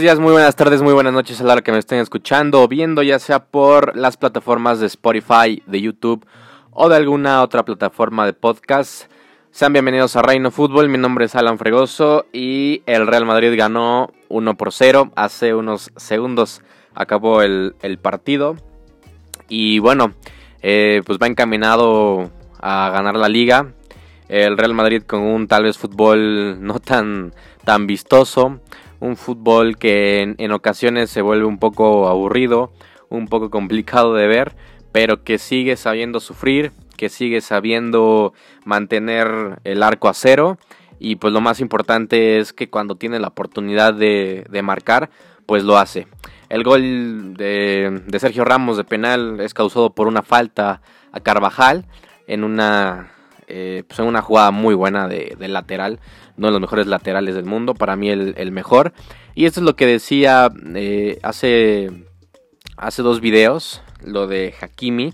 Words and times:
Buenos 0.00 0.16
días, 0.16 0.24
muy 0.24 0.32
buenas 0.32 0.56
tardes, 0.56 0.80
muy 0.80 0.94
buenas 0.94 1.12
noches 1.12 1.42
a 1.42 1.44
la 1.44 1.52
hora 1.52 1.62
que 1.62 1.72
me 1.72 1.78
estén 1.78 1.98
escuchando 1.98 2.62
o 2.62 2.68
viendo, 2.68 3.02
ya 3.02 3.18
sea 3.18 3.44
por 3.44 3.94
las 3.94 4.16
plataformas 4.16 4.80
de 4.80 4.86
Spotify, 4.86 5.62
de 5.66 5.82
YouTube 5.82 6.24
o 6.70 6.88
de 6.88 6.96
alguna 6.96 7.42
otra 7.42 7.66
plataforma 7.66 8.24
de 8.24 8.32
podcast. 8.32 9.10
Sean 9.50 9.74
bienvenidos 9.74 10.16
a 10.16 10.22
Reino 10.22 10.50
Fútbol, 10.50 10.88
mi 10.88 10.96
nombre 10.96 11.26
es 11.26 11.34
Alan 11.34 11.58
Fregoso 11.58 12.24
y 12.32 12.82
el 12.86 13.06
Real 13.06 13.26
Madrid 13.26 13.54
ganó 13.58 14.10
1 14.30 14.56
por 14.56 14.72
0. 14.72 15.12
Hace 15.16 15.52
unos 15.52 15.90
segundos 15.96 16.62
acabó 16.94 17.42
el, 17.42 17.74
partido 18.00 18.56
y 19.50 19.80
bueno, 19.80 20.14
eh, 20.62 21.02
pues 21.04 21.18
va 21.18 21.26
encaminado 21.26 22.30
a 22.58 22.88
ganar 22.88 23.16
la 23.16 23.28
liga. 23.28 23.74
El 24.30 24.56
Real 24.56 24.72
Madrid 24.72 25.02
con 25.02 25.20
un 25.20 25.46
tal 25.46 25.64
vez 25.64 25.76
fútbol 25.76 26.56
no 26.64 26.78
tan, 26.80 27.34
tan 27.66 27.86
vistoso 27.86 28.60
un 29.00 29.16
fútbol 29.16 29.76
que 29.78 30.34
en, 30.36 30.52
ocasiones 30.52 31.10
se 31.10 31.22
vuelve 31.22 31.46
un 31.46 31.58
poco 31.58 32.08
aburrido, 32.08 32.70
un 33.08 33.26
poco 33.26 33.50
complicado 33.50 34.14
de 34.14 34.28
ver, 34.28 34.54
pero 34.92 35.24
que 35.24 35.38
sigue 35.38 35.76
sabiendo 35.76 36.20
sufrir, 36.20 36.72
que 36.96 37.08
sigue 37.08 37.40
sabiendo 37.40 38.34
mantener 38.64 39.60
el 39.64 39.82
arco 39.82 40.08
a 40.08 40.14
cero 40.14 40.58
y 40.98 41.16
pues 41.16 41.32
lo 41.32 41.40
más 41.40 41.60
importante 41.60 42.38
es 42.38 42.52
que 42.52 42.68
cuando 42.68 42.96
tiene 42.96 43.18
la 43.18 43.28
oportunidad 43.28 43.94
de, 43.94 44.60
marcar, 44.62 45.10
pues 45.46 45.64
lo 45.64 45.78
hace. 45.78 46.06
El 46.50 46.62
gol 46.62 47.34
de, 47.34 48.02
Sergio 48.18 48.44
Ramos 48.44 48.76
de 48.76 48.84
penal 48.84 49.40
es 49.40 49.54
causado 49.54 49.94
por 49.94 50.06
una 50.08 50.22
falta 50.22 50.82
a 51.10 51.20
Carvajal 51.20 51.86
en 52.26 52.44
una, 52.44 53.12
eh, 53.50 53.84
pues 53.86 53.98
una 54.00 54.22
jugada 54.22 54.50
muy 54.50 54.74
buena 54.74 55.08
de, 55.08 55.36
de 55.38 55.48
lateral 55.48 55.98
uno 56.40 56.46
de 56.46 56.52
los 56.52 56.60
mejores 56.62 56.86
laterales 56.86 57.34
del 57.34 57.44
mundo, 57.44 57.74
para 57.74 57.96
mí 57.96 58.08
el, 58.08 58.52
mejor. 58.52 58.94
Y 59.34 59.44
esto 59.44 59.60
es 59.60 59.64
lo 59.64 59.76
que 59.76 59.84
decía 59.84 60.50
eh, 60.74 61.18
hace, 61.22 61.90
hace 62.78 63.02
dos 63.02 63.20
videos, 63.20 63.82
lo 64.02 64.26
de 64.26 64.54
Hakimi, 64.58 65.12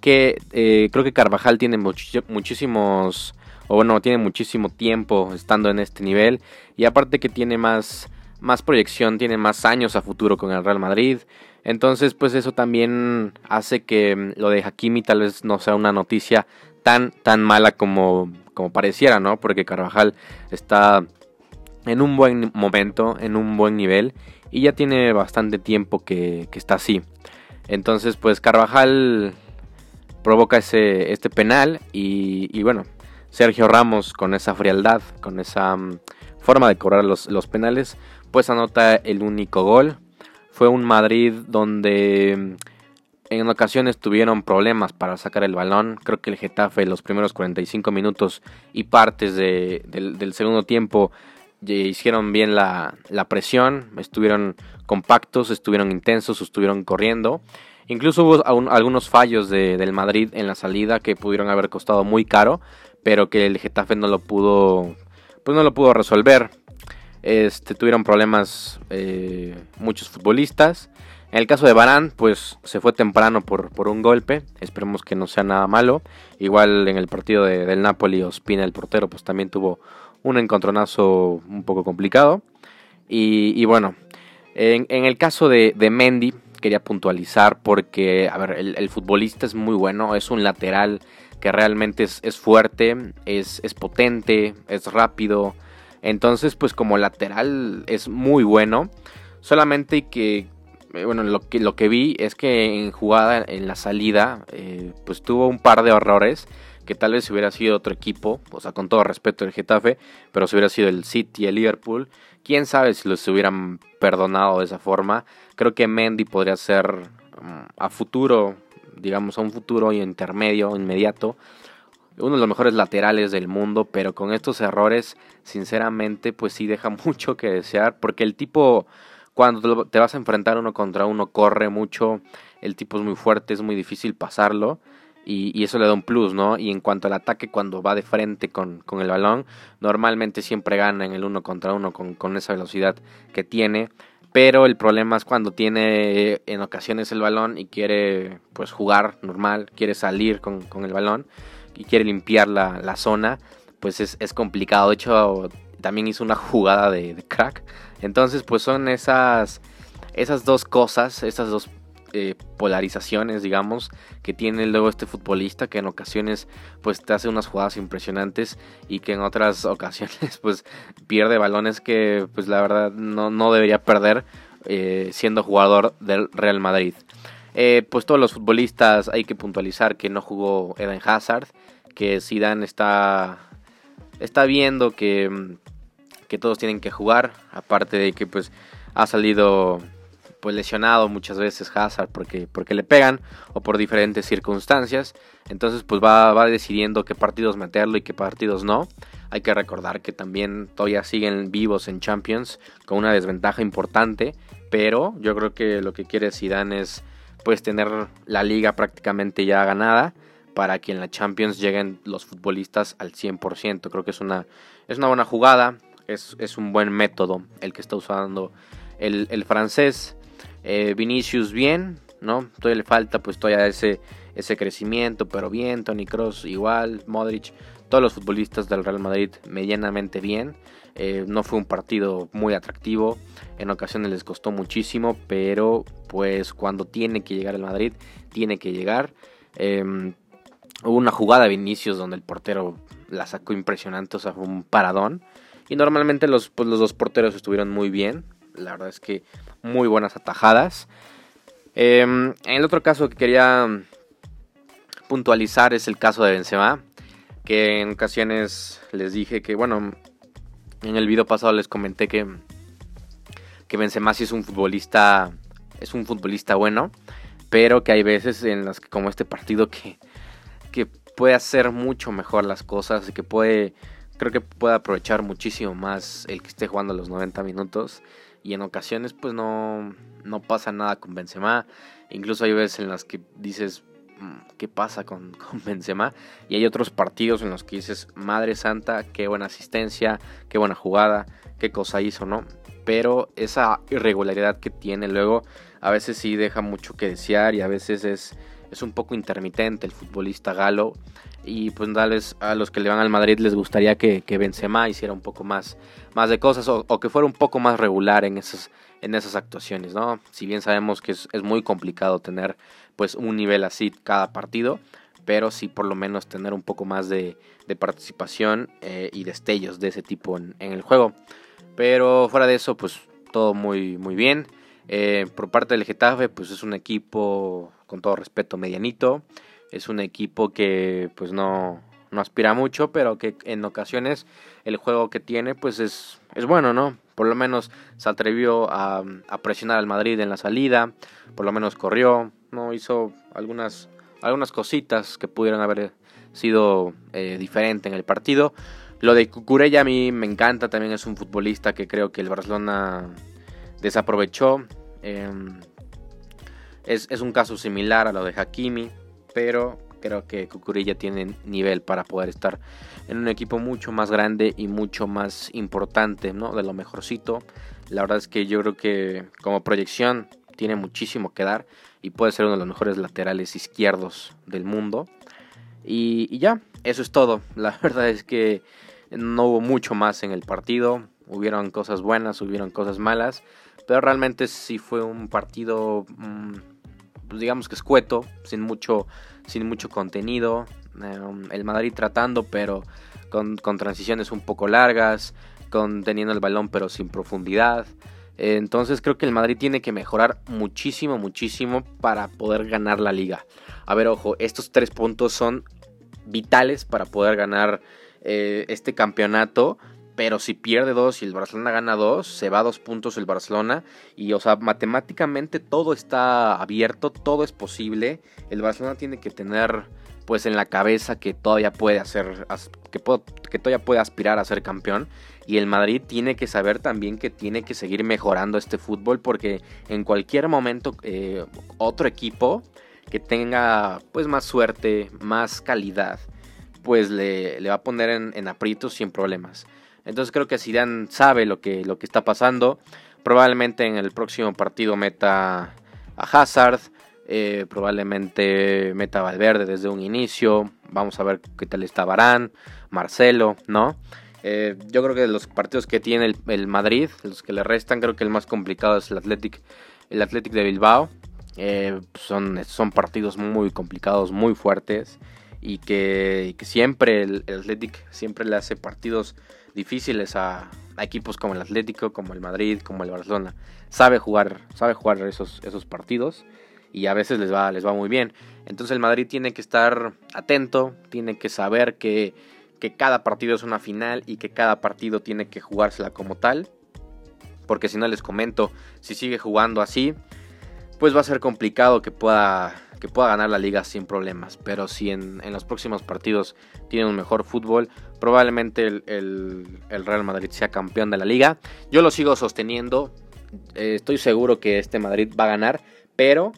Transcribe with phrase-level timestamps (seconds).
[0.00, 3.34] que eh, creo que Carvajal tiene muchísimos,
[3.66, 6.40] o bueno, tiene muchísimo tiempo estando en este nivel,
[6.76, 10.78] y aparte que tiene más, más proyección, tiene más años a futuro con el Real
[10.78, 11.18] Madrid.
[11.64, 15.92] Entonces, pues eso también hace que mm, lo de Hakimi tal vez no sea una
[15.92, 16.46] noticia
[16.88, 19.38] tan, tan mala como, como pareciera, ¿no?
[19.38, 20.14] Porque Carvajal
[20.50, 21.04] está
[21.84, 24.14] en un buen momento, en un buen nivel
[24.50, 27.02] y ya tiene bastante tiempo que, está así.
[27.66, 29.34] Entonces, pues Carvajal
[30.24, 32.84] provoca ese, este penal y, bueno,
[33.28, 35.98] Sergio Ramos con esa frialdad, con esa mm,
[36.40, 37.98] forma de cobrar los, los penales,
[38.30, 39.98] pues anota el único gol.
[40.52, 42.56] Fue un Madrid donde
[43.30, 45.98] en ocasiones tuvieron problemas para sacar el balón.
[46.02, 51.12] Creo que el Getafe los primeros 45 minutos y partes del, segundo tiempo
[51.60, 52.94] hicieron bien la,
[53.28, 53.90] presión.
[53.98, 54.56] Estuvieron
[54.86, 57.40] compactos, estuvieron intensos, estuvieron corriendo.
[57.86, 62.60] Incluso hubo algunos fallos del Madrid en la salida que pudieron haber costado muy caro,
[63.02, 64.94] pero que el Getafe no lo pudo,
[65.44, 66.50] pues no lo pudo resolver.
[67.22, 70.90] Este, tuvieron problemas eh, muchos futbolistas.
[71.30, 74.42] En el caso de Barán, pues se fue temprano por, por, un golpe.
[74.60, 76.00] Esperemos que no sea nada malo.
[76.38, 79.78] Igual en el partido del Napoli, Ospina, el portero, pues también tuvo
[80.22, 82.40] un encontronazo un poco complicado.
[83.10, 83.94] Y, bueno,
[84.54, 90.14] en, el caso de, Mendy, quería puntualizar porque, a ver, el, futbolista es muy bueno.
[90.14, 91.00] Es un lateral
[91.40, 95.54] que realmente es, es fuerte, es, es potente, es rápido.
[96.00, 98.90] Entonces, pues como lateral es muy bueno.
[99.40, 100.48] Solamente que
[100.92, 105.22] bueno, lo que, lo que vi es que en jugada, en la salida, eh, pues
[105.22, 106.48] tuvo un par de errores
[106.86, 109.98] que tal vez hubiera sido otro equipo, o sea, con todo respeto el Getafe,
[110.32, 112.08] pero si hubiera sido el City, el Liverpool,
[112.42, 115.26] quién sabe si los hubieran perdonado de esa forma.
[115.54, 117.10] Creo que Mendy podría ser
[117.42, 118.56] mm, a futuro,
[118.96, 121.36] digamos, a un futuro intermedio, inmediato,
[122.16, 126.88] uno de los mejores laterales del mundo, pero con estos errores, sinceramente, pues sí deja
[127.04, 128.86] mucho que desear, porque el tipo
[129.38, 132.20] cuando te vas a enfrentar uno contra uno, corre mucho,
[132.60, 134.80] el tipo es muy fuerte, es muy difícil pasarlo.
[135.24, 136.58] Y, eso le da un plus, ¿no?
[136.58, 139.46] Y en cuanto al ataque, cuando va de frente con, el balón,
[139.78, 142.96] normalmente siempre gana en el uno contra uno con, con, esa velocidad
[143.32, 143.90] que tiene.
[144.32, 149.70] Pero el problema es cuando tiene en ocasiones el balón y quiere pues jugar normal,
[149.76, 151.28] quiere salir con, el balón
[151.76, 153.38] y quiere limpiar la, la zona,
[153.78, 154.88] pues es, es, complicado.
[154.88, 155.48] De hecho,
[155.80, 157.62] también hizo una jugada de, crack
[158.00, 159.60] entonces, pues son esas,
[160.14, 161.68] esas dos cosas, esas dos
[162.12, 163.90] eh, polarizaciones, digamos,
[164.22, 166.48] que tiene luego este futbolista que en ocasiones
[166.80, 168.58] pues te hace unas jugadas impresionantes
[168.88, 170.64] y que en otras ocasiones pues
[171.06, 174.24] pierde balones que pues la verdad no, no debería perder
[174.64, 176.94] eh, siendo jugador del Real Madrid.
[177.54, 181.48] Eh, pues todos los futbolistas hay que puntualizar que no jugó Eden Hazard,
[181.94, 183.38] que Zidane está,
[184.20, 185.58] está viendo que
[186.28, 188.52] que todos tienen que jugar, aparte de que pues
[188.94, 189.80] ha salido
[190.40, 193.20] pues lesionado muchas veces Hazard porque, porque le pegan
[193.54, 195.14] o por diferentes circunstancias.
[195.48, 198.88] Entonces pues va, va decidiendo qué partidos meterlo y qué partidos no.
[199.30, 204.34] Hay que recordar que también todavía siguen vivos en Champions con una desventaja importante.
[204.70, 207.02] Pero yo creo que lo que quiere Zidane es
[207.44, 207.88] pues tener
[208.26, 210.12] la liga prácticamente ya ganada
[210.54, 213.90] para que en la Champions lleguen los futbolistas al 100%.
[213.90, 214.46] Creo que es una,
[214.88, 215.78] es una buena jugada
[216.08, 218.50] es, un buen método el que está usando
[218.98, 220.16] el, francés.
[220.64, 222.48] Eh, Vinicius bien, ¿no?
[222.58, 224.00] Todavía le falta pues todavía ese,
[224.34, 227.52] ese crecimiento, pero bien, Tony Cross igual, Modric,
[227.88, 230.56] todos los futbolistas del Real Madrid medianamente bien.
[230.94, 233.18] Eh, no fue un partido muy atractivo,
[233.58, 237.92] en ocasiones les costó muchísimo, pero pues cuando tiene que llegar el Madrid,
[238.32, 239.12] tiene que llegar.
[239.54, 240.14] Em,
[240.82, 242.76] hubo una jugada de Vinicius donde el portero
[243.08, 245.22] la sacó impresionante, o sea, fue un paradón.
[245.68, 248.24] Y normalmente los, pues, los dos porteros estuvieron muy bien,
[248.54, 249.22] la verdad es que
[249.62, 250.88] muy buenas atajadas.
[251.74, 253.68] Em, en el otro caso que quería
[255.08, 256.82] puntualizar es el caso de Benzema,
[257.44, 259.92] que en ocasiones les dije que, bueno,
[260.82, 262.26] en el video pasado les comenté que,
[263.66, 265.32] que Benzema sí es un futbolista,
[265.80, 266.92] es un futbolista bueno,
[267.50, 269.98] pero que hay veces en las que como este partido que,
[270.72, 273.74] que puede hacer mucho mejor las cosas y que puede,
[274.18, 278.02] creo que puede aprovechar muchísimo más el que esté jugando los 90 minutos
[278.42, 279.94] y en ocasiones pues no,
[280.24, 281.66] no pasa nada con Benzema,
[282.10, 283.84] incluso hay veces en las que dices
[284.20, 286.12] mm, qué pasa con, con, Benzema.
[286.48, 290.18] Y hay otros partidos en los que dices, Madre Santa, qué buena asistencia,
[290.48, 291.26] qué buena jugada,
[291.58, 292.44] qué cosa hizo, ¿no?
[292.84, 295.42] Pero esa irregularidad que tiene luego,
[295.80, 298.38] a veces sí deja mucho que desear y a veces es,
[298.70, 300.94] es un poco intermitente el futbolista galo.
[301.44, 304.88] Y pues darles a los que le van al Madrid les gustaría que, que Benzema
[304.88, 305.78] hiciera un poco más,
[306.14, 308.70] más de cosas o, o que fuera un poco más regular en esas,
[309.00, 310.20] en esas actuaciones, ¿no?
[310.30, 312.56] Si bien sabemos que es, es muy complicado tener
[312.96, 314.78] pues un nivel así cada partido,
[315.24, 319.78] pero sí por lo menos tener un poco más de, de participación eh, y destellos
[319.78, 321.12] de ese tipo en, en, el juego.
[321.76, 323.00] Pero fuera de eso, pues
[323.32, 324.46] todo muy, muy bien.
[324.88, 329.22] Eh, por parte del Getafe, pues es un equipo, con todo respeto, medianito.
[329.70, 334.26] Es un equipo que pues no, no aspira mucho, pero que en ocasiones
[334.64, 336.96] el juego que tiene pues es, es bueno, ¿no?
[337.14, 339.04] Por lo menos se atrevió a,
[339.42, 340.92] presionar al Madrid en la salida,
[341.34, 343.88] por lo menos corrió, no hizo algunas
[344.22, 345.92] algunas cositas que pudieran haber
[346.32, 348.52] sido eh, diferente en el partido.
[349.00, 352.28] Lo de Cucurella a mí me encanta, también es un futbolista que creo que el
[352.28, 353.10] Barcelona
[353.80, 354.64] desaprovechó.
[355.02, 355.30] Eh,
[356.84, 358.90] es, es, un caso similar a lo de Hakimi,
[359.34, 362.58] pero creo que Cucurella tiene nivel para poder estar
[363.08, 366.54] en un equipo mucho más grande y mucho más importante, ¿no?
[366.54, 367.40] De lo mejorcito.
[367.88, 371.66] La verdad es que yo creo que como proyección tiene muchísimo que dar
[372.02, 375.06] y puede ser uno de los mejores laterales izquierdos del mundo.
[375.84, 377.40] Y, y, ya, eso es todo.
[377.56, 378.62] La verdad es que
[379.10, 381.04] no hubo mucho más en el partido.
[381.26, 383.42] Hubieron cosas buenas, hubieron cosas malas.
[383.86, 386.54] Pero realmente sí fue un partido, mmm,
[387.28, 389.06] pues digamos que escueto, sin mucho,
[389.46, 390.66] sin mucho contenido.
[390.94, 392.82] Um, el Madrid tratando, pero
[393.30, 395.34] con, con transiciones un poco largas,
[396.04, 397.86] teniendo el balón pero sin profundidad.
[398.36, 403.44] Entonces creo que el Madrid tiene que mejorar muchísimo, muchísimo para poder ganar la liga.
[403.84, 405.64] A ver, ojo, estos tres puntos son
[406.24, 407.80] vitales para poder ganar
[408.22, 409.78] eh, este campeonato.
[410.18, 413.84] Pero si pierde dos y el Barcelona gana dos, se va dos puntos el Barcelona.
[414.16, 418.20] Y, o sea, matemáticamente todo está abierto, todo es posible.
[418.50, 419.84] El Barcelona tiene que tener,
[420.26, 422.48] pues, en la cabeza que todavía puede hacer,
[422.90, 425.06] que, todavía puede aspirar a ser campeón.
[425.46, 429.62] Y el Madrid tiene que saber también que tiene que seguir mejorando este fútbol porque
[429.88, 432.64] en cualquier momento eh, otro equipo
[433.08, 436.18] que tenga pues más suerte, más calidad,
[436.82, 439.64] pues le, le va a poner en, en, aprietos sin problemas.
[440.08, 442.78] Entonces creo que Zidane sabe lo que, lo que está pasando.
[443.22, 445.74] Probablemente en el próximo partido meta
[446.16, 446.80] a Hazard.
[447.28, 450.70] Eh, probablemente meta a Valverde desde un inicio.
[450.90, 452.52] Vamos a ver qué tal está Barán,
[452.88, 453.96] Marcelo, ¿no?
[454.42, 457.62] Eh, yo creo que de los partidos que tiene el, el, Madrid, los que le
[457.62, 459.60] restan, creo que el más complicado es el Athletic,
[460.08, 461.10] el Athletic de Bilbao.
[461.58, 465.18] Eh, son, son partidos muy complicados, muy fuertes
[465.60, 469.34] y que, que siempre el, el, Athletic siempre le hace partidos
[469.74, 473.54] difíciles a, a, equipos como el Atlético, como el Madrid, como el Barcelona.
[473.88, 476.44] Sabe jugar, sabe jugar esos, esos partidos
[476.92, 478.32] y a veces les va, les va muy bien.
[478.66, 482.34] Entonces el Madrid tiene que estar atento, tiene que saber que
[482.78, 486.68] que cada partido es una final y que cada partido tiene que jugársela como tal.
[487.66, 490.14] Porque si no les comento, si sigue jugando así,
[490.98, 494.56] pues va a ser complicado que pueda, que pueda ganar la liga sin problemas.
[494.56, 496.56] Pero si en, en los próximos partidos
[496.88, 497.88] tiene un mejor fútbol,
[498.20, 501.58] probablemente el, el, Real Madrid sea campeón de la liga.
[501.90, 503.12] Yo lo sigo sosteniendo.
[503.74, 505.80] Eh, estoy seguro que este Madrid va a ganar.
[506.16, 506.52] Pero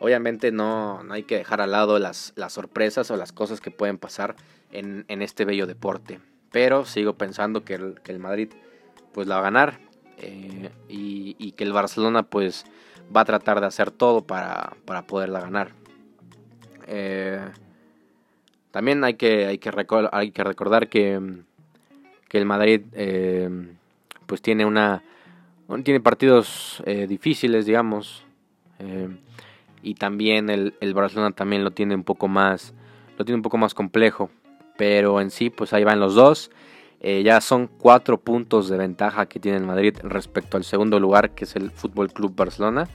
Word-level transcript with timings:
obviamente 0.00 0.50
no, 0.52 1.02
no 1.02 1.14
hay 1.14 1.22
que 1.24 1.36
dejar 1.36 1.60
al 1.60 1.72
lado 1.72 1.98
las, 1.98 2.32
las 2.36 2.54
sorpresas 2.54 3.10
o 3.10 3.16
las 3.16 3.32
cosas 3.32 3.60
que 3.60 3.70
pueden 3.70 3.98
pasar 3.98 4.36
en, 4.70 5.04
en 5.08 5.22
este 5.22 5.44
bello 5.44 5.66
deporte. 5.66 6.20
Pero 6.50 6.84
sigo 6.84 7.14
pensando 7.14 7.64
que 7.64 7.74
el, 7.74 8.00
que 8.02 8.12
el, 8.12 8.18
Madrid 8.18 8.50
pues 9.12 9.26
la 9.26 9.36
va 9.36 9.40
a 9.40 9.44
ganar. 9.44 9.80
eh, 10.18 10.70
y, 10.88 11.52
que 11.52 11.64
el 11.64 11.72
Barcelona 11.72 12.22
pues 12.22 12.64
va 13.14 13.22
a 13.22 13.24
tratar 13.24 13.60
de 13.60 13.66
hacer 13.66 13.90
todo 13.90 14.26
para, 14.26 14.74
para 14.84 15.06
poderla 15.06 15.40
ganar. 15.40 15.72
Eh, 16.86 17.40
también 18.70 19.04
hay 19.04 19.14
que, 19.14 19.46
hay 19.46 19.58
que, 19.58 19.70
hay 20.12 20.30
que 20.30 20.44
recordar 20.44 20.88
que, 20.88 21.20
que, 22.28 22.38
el 22.38 22.46
Madrid 22.46 22.82
eh, 22.92 23.48
pues 24.26 24.40
tiene 24.42 24.64
una 24.64 25.02
tiene 25.84 26.00
partidos 26.00 26.82
difíciles 27.08 27.64
digamos 27.64 28.24
y 29.82 29.94
también 29.94 30.50
el, 30.50 30.74
el, 30.80 30.92
Barcelona 30.92 31.30
también 31.30 31.64
lo 31.64 31.70
tiene 31.70 31.94
un 31.94 32.04
poco 32.04 32.28
más 32.28 32.74
lo 33.16 33.24
tiene 33.24 33.36
un 33.36 33.42
poco 33.42 33.56
más 33.56 33.72
complejo 33.72 34.28
pero 34.76 35.20
en 35.20 35.30
sí 35.30 35.48
pues 35.48 35.72
ahí 35.72 35.84
van 35.84 35.98
los 35.98 36.14
dos 36.14 36.50
eh, 37.04 37.24
ya 37.24 37.40
son 37.40 37.66
cuatro 37.66 38.16
puntos 38.20 38.68
de 38.68 38.78
ventaja 38.78 39.26
que 39.26 39.40
tiene 39.40 39.58
el 39.58 39.64
Madrid 39.64 39.96
respecto 40.04 40.56
al 40.56 40.62
segundo 40.62 41.00
lugar, 41.00 41.30
que 41.30 41.44
es 41.44 41.56
el 41.56 41.72
Fútbol 41.72 42.12
Club 42.12 42.36
Barcelona. 42.36 42.88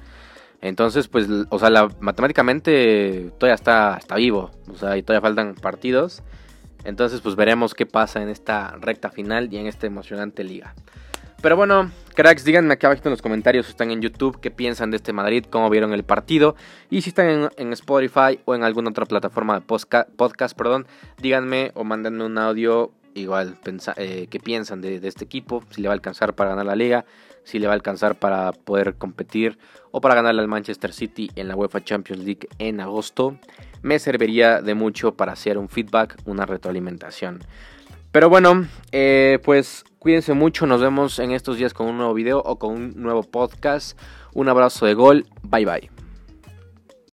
Entonces, 0.61 1.07
pues, 1.07 1.27
o 1.49 1.59
sea, 1.59 1.87
matemáticamente 1.99 3.31
todavía 3.37 3.55
está, 3.55 3.97
está 3.97 4.15
vivo, 4.15 4.51
o 4.71 4.75
sea, 4.75 4.97
y 4.97 5.03
todavía 5.03 5.21
faltan 5.21 5.55
partidos. 5.55 6.23
Entonces, 6.83 7.21
pues 7.21 7.35
veremos 7.35 7.73
qué 7.73 7.85
pasa 7.85 8.21
en 8.21 8.29
esta 8.29 8.75
recta 8.79 9.09
final 9.09 9.53
y 9.53 9.57
en 9.57 9.67
esta 9.67 9.87
emocionante 9.87 10.43
liga. 10.43 10.73
Pero 11.41 11.55
bueno, 11.55 11.91
cracks, 12.15 12.43
díganme 12.43 12.73
acá 12.73 12.87
abajo 12.87 13.03
en 13.05 13.11
los 13.11 13.21
comentarios 13.21 13.67
si 13.67 13.71
están 13.71 13.91
en 13.91 14.01
YouTube, 14.01 14.39
qué 14.41 14.49
piensan 14.49 14.89
de 14.89 14.97
este 14.97 15.13
Madrid, 15.13 15.45
cómo 15.47 15.69
vieron 15.69 15.93
el 15.93 16.03
partido. 16.03 16.55
Y 16.89 17.01
si 17.01 17.09
están 17.09 17.49
en, 17.55 17.73
Spotify 17.73 18.39
o 18.45 18.55
en 18.55 18.63
alguna 18.63 18.89
otra 18.89 19.05
plataforma 19.05 19.59
de 19.59 19.61
podcast, 19.61 20.57
perdón, 20.57 20.87
díganme 21.21 21.71
o 21.75 21.83
mándenme 21.83 22.25
un 22.25 22.39
audio 22.39 22.91
igual 23.19 23.57
eh, 23.97 24.27
qué 24.29 24.39
piensan 24.39 24.81
de, 24.81 24.99
este 25.03 25.25
equipo, 25.25 25.63
si 25.69 25.81
le 25.81 25.87
va 25.87 25.93
a 25.93 25.95
alcanzar 25.95 26.33
para 26.35 26.51
ganar 26.51 26.65
la 26.65 26.75
liga, 26.75 27.05
si 27.43 27.59
le 27.59 27.67
va 27.67 27.73
a 27.73 27.75
alcanzar 27.75 28.19
para 28.19 28.51
poder 28.51 28.95
competir 28.95 29.57
o 29.91 30.01
para 30.01 30.15
ganarle 30.15 30.41
al 30.41 30.47
Manchester 30.47 30.93
City 30.93 31.31
en 31.35 31.47
la 31.47 31.55
UEFA 31.55 31.83
Champions 31.83 32.23
League 32.23 32.47
en 32.59 32.79
agosto, 32.79 33.37
me 33.81 33.99
serviría 33.99 34.61
de 34.61 34.75
mucho 34.75 35.15
para 35.15 35.33
hacer 35.33 35.57
un 35.57 35.69
feedback, 35.69 36.17
una 36.25 36.45
retroalimentación. 36.45 37.39
Pero 38.11 38.29
bueno, 38.29 38.65
eh, 38.91 39.39
pues 39.43 39.83
cuídense 39.99 40.33
mucho, 40.33 40.65
nos 40.65 40.81
vemos 40.81 41.19
en 41.19 41.31
estos 41.31 41.57
días 41.57 41.73
con 41.73 41.87
un 41.87 41.97
nuevo 41.97 42.13
video 42.13 42.39
o 42.39 42.57
con 42.57 42.73
un 42.73 42.93
nuevo 43.01 43.23
podcast. 43.23 43.97
Un 44.33 44.49
abrazo 44.49 44.85
de 44.85 44.93
gol, 44.93 45.25
bye 45.43 45.65
bye. 45.65 45.96